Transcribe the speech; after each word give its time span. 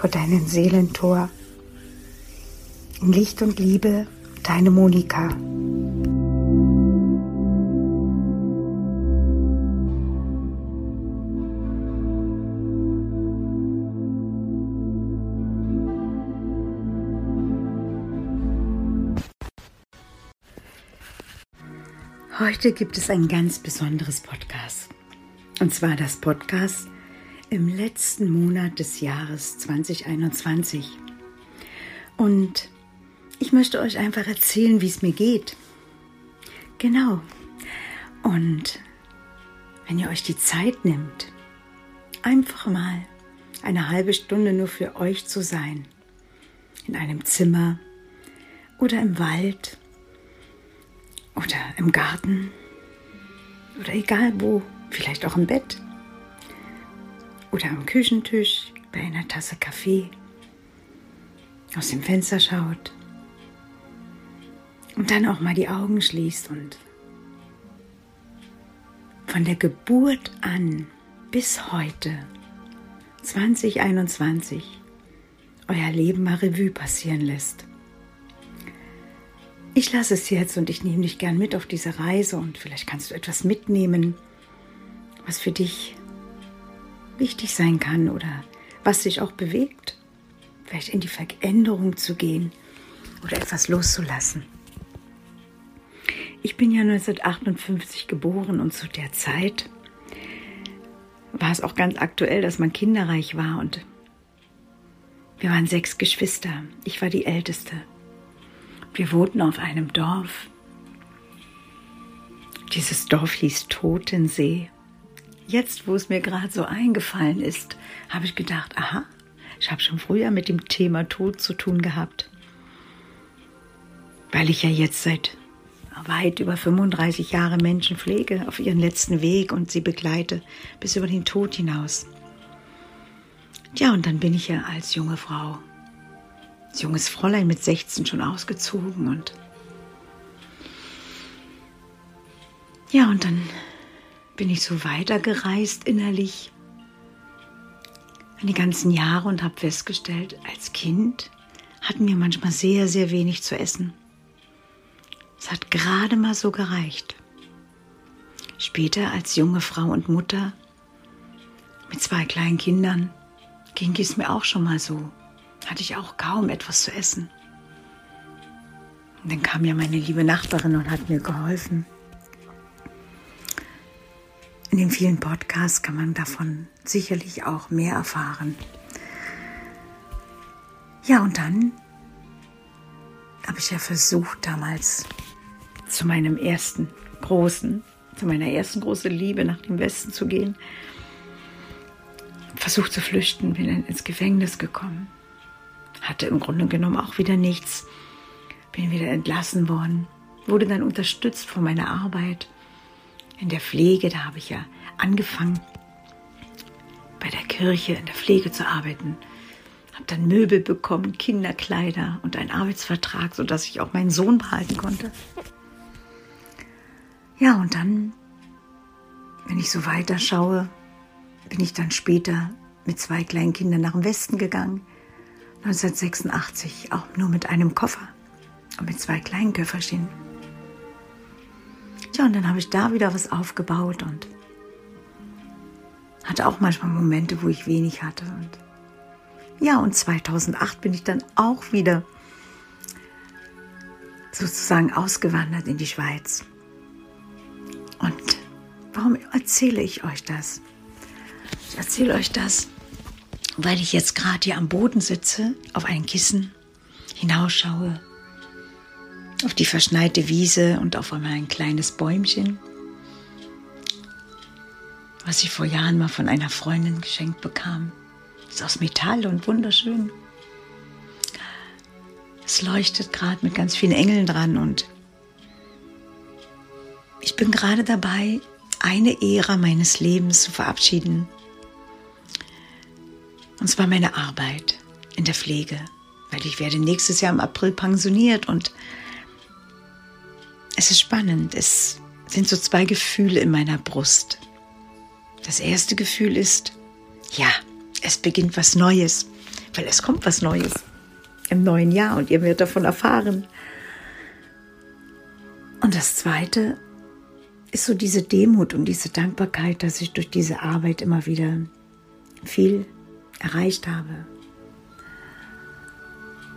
vor 0.00 0.08
deinem 0.08 0.46
Seelentor. 0.46 1.28
In 3.02 3.12
Licht 3.12 3.42
und 3.42 3.58
Liebe, 3.58 4.06
deine 4.42 4.70
Monika. 4.70 5.28
Heute 22.38 22.72
gibt 22.72 22.96
es 22.96 23.10
ein 23.10 23.28
ganz 23.28 23.58
besonderes 23.58 24.22
Podcast. 24.22 24.88
Und 25.60 25.74
zwar 25.74 25.94
das 25.94 26.16
Podcast 26.16 26.88
im 27.50 27.68
letzten 27.68 28.30
Monat 28.30 28.78
des 28.78 29.00
Jahres 29.00 29.58
2021. 29.58 30.88
Und 32.16 32.68
ich 33.40 33.52
möchte 33.52 33.80
euch 33.80 33.98
einfach 33.98 34.26
erzählen, 34.28 34.80
wie 34.80 34.86
es 34.86 35.02
mir 35.02 35.12
geht. 35.12 35.56
Genau. 36.78 37.20
Und 38.22 38.80
wenn 39.88 39.98
ihr 39.98 40.08
euch 40.10 40.22
die 40.22 40.36
Zeit 40.36 40.84
nimmt, 40.84 41.32
einfach 42.22 42.66
mal 42.66 43.02
eine 43.62 43.88
halbe 43.88 44.12
Stunde 44.12 44.52
nur 44.52 44.68
für 44.68 44.94
euch 44.96 45.26
zu 45.26 45.42
sein, 45.42 45.86
in 46.86 46.94
einem 46.94 47.24
Zimmer 47.24 47.80
oder 48.78 49.02
im 49.02 49.18
Wald 49.18 49.76
oder 51.34 51.56
im 51.76 51.90
Garten 51.90 52.52
oder 53.80 53.92
egal 53.92 54.32
wo, 54.38 54.62
vielleicht 54.90 55.26
auch 55.26 55.36
im 55.36 55.46
Bett 55.46 55.80
oder 57.52 57.70
am 57.70 57.86
Küchentisch 57.86 58.72
bei 58.92 59.00
einer 59.00 59.26
Tasse 59.28 59.56
Kaffee 59.56 60.10
aus 61.76 61.88
dem 61.88 62.02
Fenster 62.02 62.40
schaut 62.40 62.92
und 64.96 65.10
dann 65.10 65.26
auch 65.26 65.40
mal 65.40 65.54
die 65.54 65.68
Augen 65.68 66.00
schließt 66.00 66.50
und 66.50 66.78
von 69.26 69.44
der 69.44 69.54
Geburt 69.54 70.32
an 70.40 70.86
bis 71.30 71.72
heute 71.72 72.18
2021 73.22 74.80
euer 75.68 75.90
Leben 75.92 76.24
mal 76.24 76.34
Revue 76.34 76.70
passieren 76.70 77.20
lässt. 77.20 77.66
Ich 79.72 79.92
lasse 79.92 80.14
es 80.14 80.28
jetzt 80.30 80.56
und 80.56 80.68
ich 80.68 80.82
nehme 80.82 81.02
dich 81.02 81.18
gern 81.18 81.38
mit 81.38 81.54
auf 81.54 81.66
diese 81.66 82.00
Reise 82.00 82.38
und 82.38 82.58
vielleicht 82.58 82.88
kannst 82.88 83.10
du 83.10 83.14
etwas 83.14 83.44
mitnehmen, 83.44 84.14
was 85.26 85.38
für 85.38 85.52
dich 85.52 85.94
wichtig 87.20 87.54
sein 87.54 87.78
kann 87.78 88.08
oder 88.08 88.42
was 88.82 89.04
dich 89.04 89.20
auch 89.20 89.32
bewegt, 89.32 89.96
vielleicht 90.64 90.88
in 90.88 91.00
die 91.00 91.08
Veränderung 91.08 91.96
zu 91.96 92.16
gehen 92.16 92.50
oder 93.22 93.36
etwas 93.36 93.68
loszulassen. 93.68 94.44
Ich 96.42 96.56
bin 96.56 96.70
ja 96.70 96.80
1958 96.80 98.08
geboren 98.08 98.60
und 98.60 98.72
zu 98.72 98.88
der 98.88 99.12
Zeit 99.12 99.68
war 101.32 101.52
es 101.52 101.60
auch 101.60 101.74
ganz 101.74 101.96
aktuell, 101.98 102.42
dass 102.42 102.58
man 102.58 102.72
kinderreich 102.72 103.36
war 103.36 103.58
und 103.58 103.84
wir 105.38 105.50
waren 105.50 105.66
sechs 105.66 105.96
Geschwister. 105.96 106.64
Ich 106.84 107.00
war 107.00 107.08
die 107.08 107.24
Älteste. 107.24 107.74
Wir 108.92 109.10
wohnten 109.12 109.40
auf 109.40 109.58
einem 109.58 109.92
Dorf. 109.92 110.48
Dieses 112.74 113.06
Dorf 113.06 113.32
hieß 113.32 113.68
Totensee 113.68 114.70
jetzt, 115.50 115.86
wo 115.86 115.94
es 115.94 116.08
mir 116.08 116.20
gerade 116.20 116.50
so 116.50 116.64
eingefallen 116.64 117.40
ist, 117.40 117.76
habe 118.08 118.24
ich 118.24 118.34
gedacht, 118.34 118.76
aha, 118.76 119.04
ich 119.58 119.70
habe 119.70 119.80
schon 119.80 119.98
früher 119.98 120.30
mit 120.30 120.48
dem 120.48 120.64
Thema 120.64 121.08
Tod 121.08 121.40
zu 121.40 121.54
tun 121.54 121.82
gehabt. 121.82 122.30
Weil 124.32 124.48
ich 124.48 124.62
ja 124.62 124.70
jetzt 124.70 125.02
seit 125.02 125.36
weit 126.06 126.40
über 126.40 126.56
35 126.56 127.32
Jahre 127.32 127.58
Menschen 127.58 127.96
pflege 127.96 128.46
auf 128.48 128.58
ihren 128.58 128.78
letzten 128.78 129.20
Weg 129.20 129.52
und 129.52 129.70
sie 129.70 129.80
begleite 129.80 130.40
bis 130.78 130.96
über 130.96 131.06
den 131.06 131.24
Tod 131.24 131.54
hinaus. 131.54 132.06
Ja, 133.74 133.92
und 133.92 134.06
dann 134.06 134.18
bin 134.18 134.34
ich 134.34 134.48
ja 134.48 134.62
als 134.62 134.94
junge 134.94 135.16
Frau, 135.16 135.58
als 136.68 136.82
junges 136.82 137.08
Fräulein 137.08 137.46
mit 137.46 137.62
16 137.62 138.06
schon 138.06 138.22
ausgezogen 138.22 139.08
und 139.08 139.34
ja, 142.92 143.08
und 143.08 143.24
dann 143.24 143.40
bin 144.40 144.48
ich 144.48 144.62
so 144.62 144.84
weitergereist 144.84 145.84
innerlich 145.84 146.50
die 148.40 148.54
ganzen 148.54 148.90
Jahre 148.90 149.28
und 149.28 149.42
habe 149.42 149.60
festgestellt, 149.60 150.40
als 150.50 150.72
Kind 150.72 151.30
hatten 151.82 152.08
wir 152.08 152.16
manchmal 152.16 152.50
sehr, 152.50 152.88
sehr 152.88 153.10
wenig 153.10 153.42
zu 153.42 153.58
essen. 153.58 153.92
Es 155.38 155.52
hat 155.52 155.70
gerade 155.70 156.16
mal 156.16 156.32
so 156.32 156.50
gereicht. 156.50 157.16
Später 158.56 159.10
als 159.10 159.36
junge 159.36 159.60
Frau 159.60 159.90
und 159.90 160.08
Mutter 160.08 160.54
mit 161.90 162.00
zwei 162.00 162.24
kleinen 162.24 162.56
Kindern 162.56 163.12
ging 163.74 163.94
es 163.98 164.16
mir 164.16 164.30
auch 164.30 164.44
schon 164.44 164.62
mal 164.62 164.78
so. 164.78 165.12
Hatte 165.66 165.82
ich 165.82 165.96
auch 165.96 166.16
kaum 166.16 166.48
etwas 166.48 166.84
zu 166.84 166.94
essen. 166.94 167.28
Und 169.22 169.32
dann 169.32 169.42
kam 169.42 169.66
ja 169.66 169.74
meine 169.74 169.98
liebe 169.98 170.24
Nachbarin 170.24 170.76
und 170.76 170.90
hat 170.90 171.10
mir 171.10 171.20
geholfen. 171.20 171.84
In 174.70 174.78
den 174.78 174.90
vielen 174.90 175.18
Podcasts 175.18 175.82
kann 175.82 175.96
man 175.96 176.14
davon 176.14 176.68
sicherlich 176.84 177.44
auch 177.44 177.70
mehr 177.70 177.94
erfahren. 177.94 178.54
Ja, 181.04 181.22
und 181.24 181.38
dann 181.38 181.72
habe 183.46 183.58
ich 183.58 183.70
ja 183.72 183.78
versucht, 183.78 184.46
damals 184.46 185.04
zu 185.88 186.06
meinem 186.06 186.36
ersten 186.36 186.88
großen, 187.20 187.82
zu 188.14 188.26
meiner 188.26 188.46
ersten 188.46 188.80
großen 188.80 189.10
Liebe 189.10 189.44
nach 189.44 189.60
dem 189.60 189.80
Westen 189.80 190.12
zu 190.12 190.28
gehen. 190.28 190.56
Versucht 192.54 192.92
zu 192.92 193.00
flüchten, 193.00 193.54
bin 193.54 193.66
dann 193.66 193.86
ins 193.86 194.04
Gefängnis 194.04 194.58
gekommen. 194.58 195.08
Hatte 196.00 196.26
im 196.26 196.38
Grunde 196.38 196.68
genommen 196.68 196.96
auch 196.96 197.18
wieder 197.18 197.36
nichts. 197.36 197.86
Bin 198.70 198.92
wieder 198.92 199.08
entlassen 199.08 199.68
worden. 199.68 200.06
Wurde 200.46 200.66
dann 200.66 200.84
unterstützt 200.84 201.46
von 201.46 201.64
meiner 201.64 201.88
Arbeit 201.88 202.48
in 203.40 203.48
der 203.48 203.60
Pflege, 203.60 204.08
da 204.08 204.24
habe 204.24 204.38
ich 204.38 204.50
ja 204.50 204.64
angefangen, 204.98 205.58
bei 207.18 207.28
der 207.28 207.42
Kirche 207.42 207.94
in 207.94 208.06
der 208.06 208.14
Pflege 208.14 208.52
zu 208.52 208.66
arbeiten. 208.66 209.16
habe 209.94 210.04
dann 210.06 210.28
Möbel 210.28 210.60
bekommen, 210.60 211.18
Kinderkleider 211.18 212.20
und 212.22 212.36
einen 212.36 212.50
Arbeitsvertrag, 212.50 213.34
sodass 213.34 213.66
ich 213.66 213.80
auch 213.80 213.92
meinen 213.92 214.10
Sohn 214.10 214.38
behalten 214.38 214.76
konnte. 214.76 215.10
Ja, 217.38 217.56
und 217.56 217.74
dann, 217.74 218.12
wenn 219.46 219.58
ich 219.58 219.70
so 219.70 219.86
weiter 219.86 220.18
schaue, 220.18 220.68
bin 221.48 221.60
ich 221.60 221.72
dann 221.72 221.90
später 221.90 222.50
mit 222.86 222.98
zwei 222.98 223.24
kleinen 223.24 223.52
Kindern 223.52 223.80
nach 223.80 223.92
dem 223.92 224.04
Westen 224.04 224.38
gegangen. 224.38 224.82
1986 225.64 226.92
auch 226.92 227.06
nur 227.16 227.28
mit 227.28 227.50
einem 227.50 227.74
Koffer 227.74 228.08
und 228.78 228.86
mit 228.86 228.98
zwei 228.98 229.20
kleinen 229.20 229.52
Köfferchen. 229.52 230.08
Tja, 232.20 232.26
und 232.26 232.34
dann 232.34 232.48
habe 232.48 232.58
ich 232.58 232.68
da 232.68 232.92
wieder 232.92 233.14
was 233.14 233.32
aufgebaut 233.32 234.02
und 234.02 234.26
hatte 236.24 236.46
auch 236.46 236.60
manchmal 236.60 236.90
Momente, 236.90 237.40
wo 237.40 237.48
ich 237.48 237.66
wenig 237.66 238.02
hatte. 238.02 238.26
Und 238.26 238.50
ja, 239.58 239.78
und 239.78 239.94
2008 239.94 240.82
bin 240.82 240.92
ich 240.92 241.02
dann 241.02 241.24
auch 241.34 241.72
wieder 241.72 242.02
sozusagen 244.32 244.92
ausgewandert 244.92 245.66
in 245.66 245.78
die 245.78 245.86
Schweiz. 245.86 246.44
Und 248.00 248.20
warum 248.92 249.16
erzähle 249.32 249.80
ich 249.80 250.04
euch 250.04 250.22
das? 250.22 250.60
Ich 251.70 251.78
erzähle 251.78 252.12
euch 252.12 252.32
das, 252.32 252.68
weil 253.56 253.80
ich 253.80 253.94
jetzt 253.94 254.14
gerade 254.14 254.40
hier 254.42 254.58
am 254.58 254.68
Boden 254.68 255.00
sitze, 255.00 255.54
auf 255.72 255.86
ein 255.86 256.04
Kissen, 256.04 256.52
hinausschaue, 257.14 257.98
auf 259.44 259.54
die 259.54 259.64
verschneite 259.64 260.28
Wiese 260.28 260.78
und 260.80 260.96
auf 260.96 261.12
einmal 261.12 261.32
ein 261.32 261.48
kleines 261.48 261.92
Bäumchen, 261.92 262.58
was 265.24 265.42
ich 265.42 265.50
vor 265.50 265.66
Jahren 265.66 265.98
mal 265.98 266.08
von 266.08 266.28
einer 266.28 266.50
Freundin 266.50 267.00
geschenkt 267.00 267.40
bekam. 267.40 267.92
Ist 268.48 268.62
aus 268.62 268.80
Metall 268.80 269.26
und 269.26 269.46
wunderschön. 269.46 270.10
Es 272.44 272.62
leuchtet 272.62 273.12
gerade 273.12 273.38
mit 273.42 273.54
ganz 273.54 273.76
vielen 273.76 273.92
Engeln 273.92 274.26
dran 274.26 274.56
und 274.56 274.86
ich 277.20 277.36
bin 277.36 277.50
gerade 277.50 277.84
dabei, 277.84 278.40
eine 278.80 279.20
Ära 279.20 279.56
meines 279.56 280.00
Lebens 280.00 280.42
zu 280.42 280.50
verabschieden. 280.50 281.28
Und 283.60 283.68
zwar 283.68 283.86
meine 283.86 284.16
Arbeit 284.16 284.78
in 285.16 285.24
der 285.24 285.34
Pflege, 285.34 285.78
weil 286.30 286.44
ich 286.46 286.58
werde 286.58 286.78
nächstes 286.78 287.20
Jahr 287.20 287.32
im 287.32 287.40
April 287.40 287.72
pensioniert 287.72 288.48
und 288.48 288.72
es 290.80 290.90
ist 290.90 291.00
spannend. 291.00 291.54
Es 291.54 292.00
sind 292.26 292.48
so 292.48 292.56
zwei 292.56 292.86
Gefühle 292.86 293.40
in 293.40 293.50
meiner 293.50 293.76
Brust. 293.76 294.38
Das 295.44 295.60
erste 295.60 295.94
Gefühl 295.94 296.38
ist, 296.38 296.72
ja, 297.32 297.48
es 298.00 298.16
beginnt 298.16 298.56
was 298.56 298.76
Neues, 298.76 299.26
weil 299.74 299.84
es 299.84 300.02
kommt 300.02 300.24
was 300.24 300.40
Neues 300.40 300.72
im 301.50 301.64
neuen 301.64 301.92
Jahr 301.92 302.16
und 302.16 302.30
ihr 302.30 302.40
werdet 302.40 302.62
davon 302.62 302.86
erfahren. 302.86 303.46
Und 305.82 305.94
das 305.94 306.16
zweite 306.16 306.78
ist 307.72 307.84
so 307.84 307.92
diese 307.92 308.22
Demut 308.22 308.72
und 308.72 308.86
diese 308.86 309.10
Dankbarkeit, 309.10 309.82
dass 309.82 310.00
ich 310.00 310.14
durch 310.14 310.30
diese 310.30 310.62
Arbeit 310.62 311.02
immer 311.02 311.26
wieder 311.26 311.58
viel 312.42 312.86
erreicht 313.38 313.86
habe. 313.86 314.26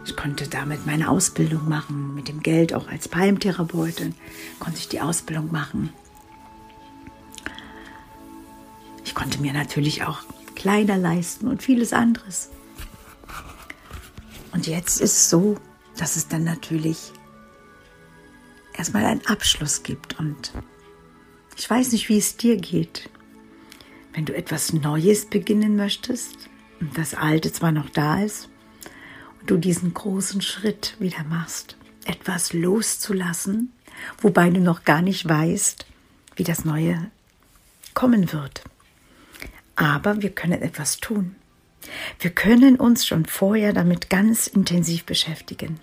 Ich 0.05 0.15
konnte 0.15 0.47
damit 0.47 0.85
meine 0.85 1.09
Ausbildung 1.09 1.69
machen, 1.69 2.13
mit 2.15 2.27
dem 2.27 2.41
Geld 2.41 2.73
auch 2.73 2.87
als 2.87 3.07
Palmtherapeutin 3.07 4.15
konnte 4.59 4.79
ich 4.79 4.89
die 4.89 5.01
Ausbildung 5.01 5.51
machen. 5.51 5.93
Ich 9.05 9.15
konnte 9.15 9.39
mir 9.41 9.53
natürlich 9.53 10.03
auch 10.03 10.19
Kleider 10.55 10.97
leisten 10.97 11.47
und 11.47 11.63
vieles 11.63 11.93
anderes. 11.93 12.49
Und 14.51 14.67
jetzt 14.67 15.01
ist 15.01 15.13
es 15.13 15.29
so, 15.29 15.57
dass 15.97 16.15
es 16.15 16.27
dann 16.27 16.43
natürlich 16.43 17.11
erstmal 18.77 19.05
einen 19.05 19.25
Abschluss 19.25 19.83
gibt. 19.83 20.19
Und 20.19 20.51
ich 21.57 21.69
weiß 21.69 21.91
nicht, 21.91 22.09
wie 22.09 22.17
es 22.17 22.37
dir 22.37 22.57
geht. 22.57 23.09
Wenn 24.13 24.25
du 24.25 24.35
etwas 24.35 24.73
Neues 24.73 25.25
beginnen 25.25 25.75
möchtest 25.75 26.49
und 26.79 26.97
das 26.97 27.13
Alte 27.13 27.51
zwar 27.51 27.71
noch 27.71 27.89
da 27.89 28.21
ist, 28.21 28.49
du 29.45 29.57
diesen 29.57 29.93
großen 29.93 30.41
Schritt 30.41 30.95
wieder 30.99 31.23
machst, 31.23 31.77
etwas 32.05 32.53
loszulassen, 32.53 33.73
wobei 34.21 34.49
du 34.49 34.59
noch 34.59 34.83
gar 34.83 35.01
nicht 35.01 35.27
weißt, 35.27 35.85
wie 36.35 36.43
das 36.43 36.65
Neue 36.65 37.11
kommen 37.93 38.31
wird. 38.31 38.63
Aber 39.75 40.21
wir 40.21 40.29
können 40.29 40.61
etwas 40.61 40.97
tun. 40.97 41.35
Wir 42.19 42.31
können 42.31 42.77
uns 42.77 43.05
schon 43.05 43.25
vorher 43.25 43.73
damit 43.73 44.09
ganz 44.09 44.47
intensiv 44.47 45.03
beschäftigen. 45.03 45.79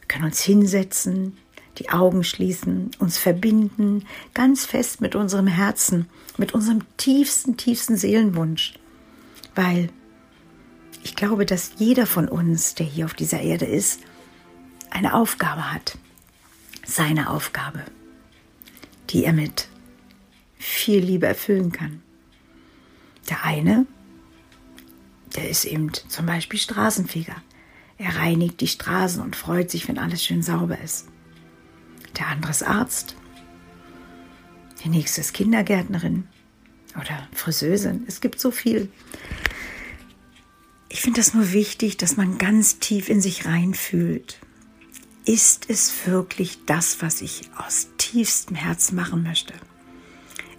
Wir 0.00 0.08
können 0.08 0.26
uns 0.26 0.40
hinsetzen, 0.42 1.36
die 1.78 1.90
Augen 1.90 2.22
schließen, 2.22 2.90
uns 2.98 3.18
verbinden, 3.18 4.06
ganz 4.32 4.64
fest 4.64 5.00
mit 5.00 5.14
unserem 5.14 5.48
Herzen, 5.48 6.06
mit 6.36 6.52
unserem 6.52 6.82
tiefsten, 6.96 7.56
tiefsten 7.56 7.96
Seelenwunsch. 7.96 8.74
Weil 9.54 9.88
ich 11.02 11.16
glaube, 11.16 11.46
dass 11.46 11.72
jeder 11.78 12.06
von 12.06 12.28
uns, 12.28 12.74
der 12.74 12.86
hier 12.86 13.04
auf 13.04 13.14
dieser 13.14 13.40
Erde 13.40 13.66
ist, 13.66 14.00
eine 14.90 15.14
Aufgabe 15.14 15.72
hat. 15.72 15.98
Seine 16.86 17.30
Aufgabe, 17.30 17.82
die 19.10 19.24
er 19.24 19.32
mit 19.32 19.68
viel 20.58 21.02
Liebe 21.02 21.26
erfüllen 21.26 21.72
kann. 21.72 22.02
Der 23.28 23.44
eine, 23.44 23.86
der 25.34 25.48
ist 25.48 25.64
eben 25.64 25.90
zum 26.08 26.26
Beispiel 26.26 26.58
Straßenfeger. 26.58 27.36
Er 27.98 28.16
reinigt 28.16 28.60
die 28.60 28.68
Straßen 28.68 29.22
und 29.22 29.36
freut 29.36 29.70
sich, 29.70 29.88
wenn 29.88 29.98
alles 29.98 30.22
schön 30.22 30.42
sauber 30.42 30.78
ist. 30.80 31.08
Der 32.18 32.28
andere 32.28 32.50
ist 32.50 32.62
Arzt. 32.62 33.16
Die 34.82 34.88
nächste 34.88 35.20
ist 35.20 35.32
Kindergärtnerin 35.32 36.28
oder 36.96 37.28
Friseusin. 37.32 38.04
Es 38.06 38.20
gibt 38.20 38.38
so 38.38 38.50
viel. 38.50 38.90
Ich 40.94 41.00
finde 41.00 41.18
das 41.20 41.34
nur 41.34 41.52
wichtig, 41.52 41.96
dass 41.96 42.16
man 42.16 42.38
ganz 42.38 42.78
tief 42.78 43.08
in 43.08 43.20
sich 43.20 43.46
reinfühlt. 43.46 44.38
Ist 45.24 45.68
es 45.68 45.92
wirklich 46.06 46.66
das, 46.66 47.02
was 47.02 47.20
ich 47.20 47.50
aus 47.56 47.88
tiefstem 47.98 48.54
Herzen 48.54 48.94
machen 48.94 49.24
möchte? 49.24 49.54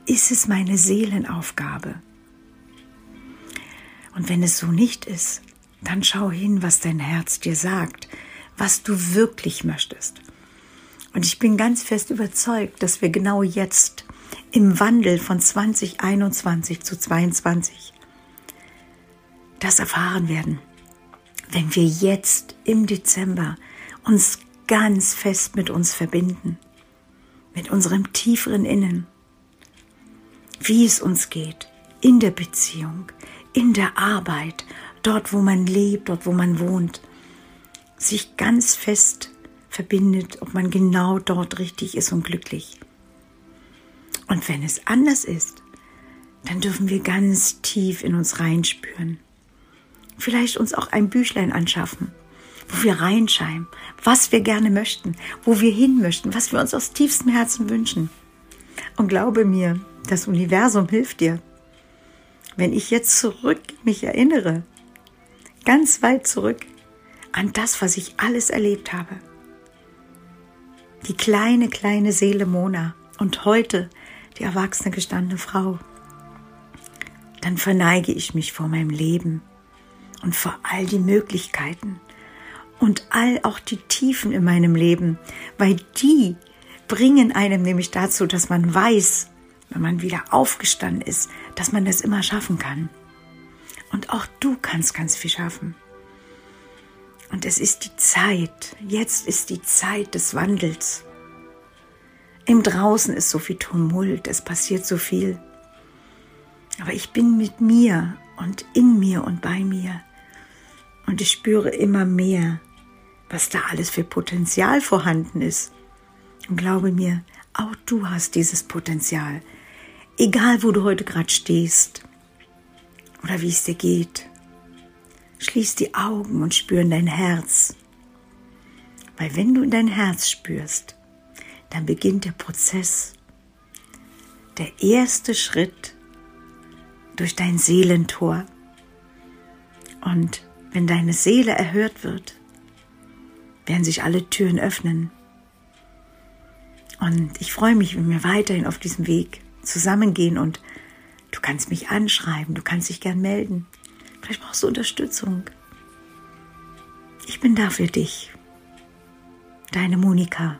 Ist 0.06 0.32
es 0.32 0.50
meine 0.50 0.78
Seelenaufgabe? 0.78 1.96
Und 4.14 4.28
wenn 4.28 4.44
es 4.44 4.58
so 4.58 4.68
nicht 4.68 5.06
ist, 5.06 5.42
dann 5.82 6.04
schau 6.04 6.30
hin, 6.30 6.62
was 6.62 6.82
dein 6.82 7.00
Herz 7.00 7.40
dir 7.40 7.56
sagt, 7.56 8.10
was 8.58 8.84
du 8.84 9.14
wirklich 9.14 9.64
möchtest. 9.64 10.20
Und 11.14 11.26
ich 11.26 11.40
bin 11.40 11.56
ganz 11.56 11.82
fest 11.82 12.10
überzeugt, 12.10 12.84
dass 12.84 13.02
wir 13.02 13.08
genau 13.08 13.42
jetzt 13.42 14.04
im 14.52 14.82
Wandel 14.82 15.18
von 15.18 15.40
2021 15.40 16.84
zu 16.84 17.00
2022 17.00 17.95
das 19.66 19.80
erfahren 19.80 20.30
werden, 20.30 20.60
wenn 21.50 21.74
wir 21.76 21.86
jetzt 21.86 22.56
im 22.66 22.86
Dezember 22.86 23.56
uns 24.04 24.38
ganz 24.68 25.16
fest 25.16 25.56
mit 25.56 25.72
uns 25.72 25.92
verbinden, 25.92 26.60
mit 27.56 27.72
unserem 27.72 28.14
tieferen 28.14 28.64
Innen, 28.64 29.08
wie 30.60 30.86
es 30.86 31.02
uns 31.02 31.32
geht 31.32 31.68
in 32.00 32.20
der 32.20 32.30
Beziehung, 32.30 33.12
in 33.54 33.74
der 33.74 33.98
Arbeit, 33.98 34.66
dort 35.02 35.34
wo 35.34 35.40
man 35.40 35.66
lebt, 35.66 36.10
dort 36.10 36.28
wo 36.28 36.32
man 36.32 36.60
wohnt, 36.60 37.02
sich 37.98 38.38
ganz 38.38 38.76
fest 38.76 39.32
verbindet, 39.70 40.44
ob 40.44 40.54
man 40.54 40.70
genau 40.70 41.18
dort 41.18 41.58
richtig 41.58 41.98
ist 41.98 42.12
und 42.12 42.24
glücklich. 42.24 42.80
Und 44.28 44.48
wenn 44.48 44.62
es 44.62 44.86
anders 44.86 45.26
ist, 45.26 45.64
dann 46.44 46.62
dürfen 46.62 46.88
wir 46.88 47.00
ganz 47.00 47.62
tief 47.62 48.04
in 48.04 48.14
uns 48.14 48.40
reinspüren. 48.40 49.18
Vielleicht 50.18 50.58
uns 50.58 50.74
auch 50.74 50.92
ein 50.92 51.10
Büchlein 51.10 51.52
anschaffen, 51.52 52.12
wo 52.68 52.84
wir 52.84 53.02
reinschreiben, 53.02 53.68
was 54.04 54.32
wir 54.32 54.42
gerne 54.42 54.70
möchten, 54.70 55.16
wo 55.44 55.60
wir 55.60 55.72
hin 55.72 56.00
möchten, 56.00 56.34
was 56.34 56.52
wir 56.52 56.60
uns 56.60 56.74
aus 56.74 56.92
tiefstem 56.92 57.32
Herzen 57.32 57.70
wünschen. 57.70 58.10
Und 58.98 59.08
glaube 59.08 59.46
mir, 59.46 59.80
das 60.08 60.28
Universum 60.28 60.88
hilft 60.88 61.20
dir 61.20 61.42
wenn 62.56 62.74
ich 62.74 62.92
jetzt 62.92 63.20
zurück 63.20 63.62
mich 63.84 64.04
erinnere, 64.04 64.64
ganz 65.66 66.02
weit 66.02 66.28
zurück 66.28 66.66
an 67.32 67.52
das, 67.54 67.82
was 67.82 67.98
ich 67.98 68.16
alles 68.18 68.50
erlebt 68.50 68.94
habe. 68.94 69.16
Die 71.08 71.16
kleine, 71.16 71.70
kleine 71.70 72.12
Seele 72.12 72.46
Mona 72.46 72.96
und 73.20 73.46
heute 73.46 73.90
die 74.38 74.44
erwachsene 74.44 74.92
gestandene 74.92 75.38
Frau. 75.38 75.80
Dann 77.42 77.58
verneige 77.58 78.12
ich 78.12 78.34
mich 78.34 78.54
vor 78.54 78.68
meinem 78.68 78.90
Leben 78.90 79.42
und 80.26 80.36
vor 80.36 80.58
all 80.64 80.86
die 80.86 81.00
Möglichkeiten 81.00 82.02
und 82.80 83.08
all 83.12 83.40
auch 83.44 83.60
die 83.60 83.78
Tiefen 83.78 84.32
in 84.32 84.44
meinem 84.44 84.76
Leben, 84.76 85.18
weil 85.58 85.78
die 86.02 86.36
bringen 86.88 87.32
einem 87.32 87.62
nämlich 87.62 87.92
dazu, 87.92 88.26
dass 88.26 88.50
man 88.50 88.74
weiß, 88.74 89.30
wenn 89.70 89.82
man 89.82 90.02
wieder 90.02 90.24
aufgestanden 90.32 91.02
ist, 91.02 91.30
dass 91.56 91.72
man 91.72 91.86
das 91.86 92.02
immer 92.02 92.24
schaffen 92.24 92.58
kann. 92.58 92.90
Und 93.92 94.10
auch 94.10 94.26
du 94.40 94.58
kannst 94.62 94.94
ganz 94.94 95.16
viel 95.16 95.32
schaffen. 95.32 95.76
Und 97.32 97.46
es 97.46 97.60
ist 97.60 97.86
die 97.86 97.96
Zeit, 97.96 98.76
jetzt 98.88 99.28
ist 99.28 99.50
die 99.50 99.62
Zeit 99.62 100.16
des 100.16 100.34
Wandels. 100.36 101.04
Im 102.46 102.62
Draußen 102.62 103.16
ist 103.16 103.30
so 103.30 103.40
viel 103.40 103.58
Tumult, 103.58 104.28
es 104.28 104.42
passiert 104.42 104.86
so 104.86 104.98
viel. 104.98 105.40
Aber 106.82 106.94
ich 106.94 107.12
bin 107.12 107.38
mit 107.38 107.62
mir 107.62 108.18
und 108.38 108.66
in 108.74 109.00
mir 109.00 109.24
und 109.24 109.42
bei 109.42 109.60
mir. 109.60 110.02
Und 111.06 111.22
ich 111.22 111.32
spüre 111.32 111.70
immer 111.70 112.06
mehr, 112.06 112.60
was 113.30 113.50
da 113.50 113.60
alles 113.70 113.90
für 113.90 114.04
Potenzial 114.04 114.82
vorhanden 114.82 115.42
ist. 115.42 115.72
Und 116.50 116.58
glaube 116.58 116.92
mir, 116.92 117.24
auch 117.54 117.76
du 117.86 118.10
hast 118.10 118.36
dieses 118.36 118.64
Potenzial. 118.64 119.42
Egal, 120.18 120.64
wo 120.64 120.72
du 120.72 120.84
heute 120.84 121.04
gerade 121.04 121.30
stehst 121.30 122.04
oder 123.24 123.42
wie 123.42 123.50
es 123.50 123.64
dir 123.64 123.76
geht. 123.76 124.30
Schließ 125.40 125.76
die 125.76 125.94
Augen 125.94 126.42
und 126.42 126.54
spür 126.54 126.82
in 126.82 126.92
dein 126.92 127.08
Herz. 127.08 127.76
Weil 129.18 129.36
wenn 129.36 129.54
du 129.54 129.64
in 129.64 129.72
dein 129.72 129.88
Herz 129.88 130.30
spürst, 130.30 130.96
dann 131.70 131.86
beginnt 131.86 132.26
der 132.26 132.32
Prozess. 132.32 133.14
Der 134.58 134.72
erste 134.82 135.36
Schritt 135.36 135.96
durch 137.16 137.36
dein 137.36 137.58
Seelentor. 137.58 138.46
Und 140.02 140.45
wenn 140.76 140.88
deine 140.88 141.14
Seele 141.14 141.54
erhört 141.54 142.04
wird, 142.04 142.36
werden 143.66 143.86
sich 143.86 144.04
alle 144.04 144.30
Türen 144.30 144.60
öffnen. 144.60 145.10
Und 147.00 147.40
ich 147.40 147.54
freue 147.54 147.76
mich, 147.76 147.96
wenn 147.96 148.10
wir 148.10 148.24
weiterhin 148.24 148.68
auf 148.68 148.78
diesem 148.78 149.08
Weg 149.08 149.42
zusammengehen 149.64 150.38
und 150.38 150.60
du 151.32 151.40
kannst 151.42 151.70
mich 151.70 151.90
anschreiben, 151.90 152.56
du 152.56 152.62
kannst 152.62 152.90
dich 152.90 153.00
gern 153.00 153.22
melden. 153.22 153.66
Vielleicht 154.22 154.42
brauchst 154.42 154.64
du 154.64 154.68
Unterstützung. 154.68 155.44
Ich 157.26 157.40
bin 157.40 157.56
da 157.56 157.70
für 157.70 157.88
dich. 157.88 158.32
Deine 159.72 159.98
Monika. 159.98 160.60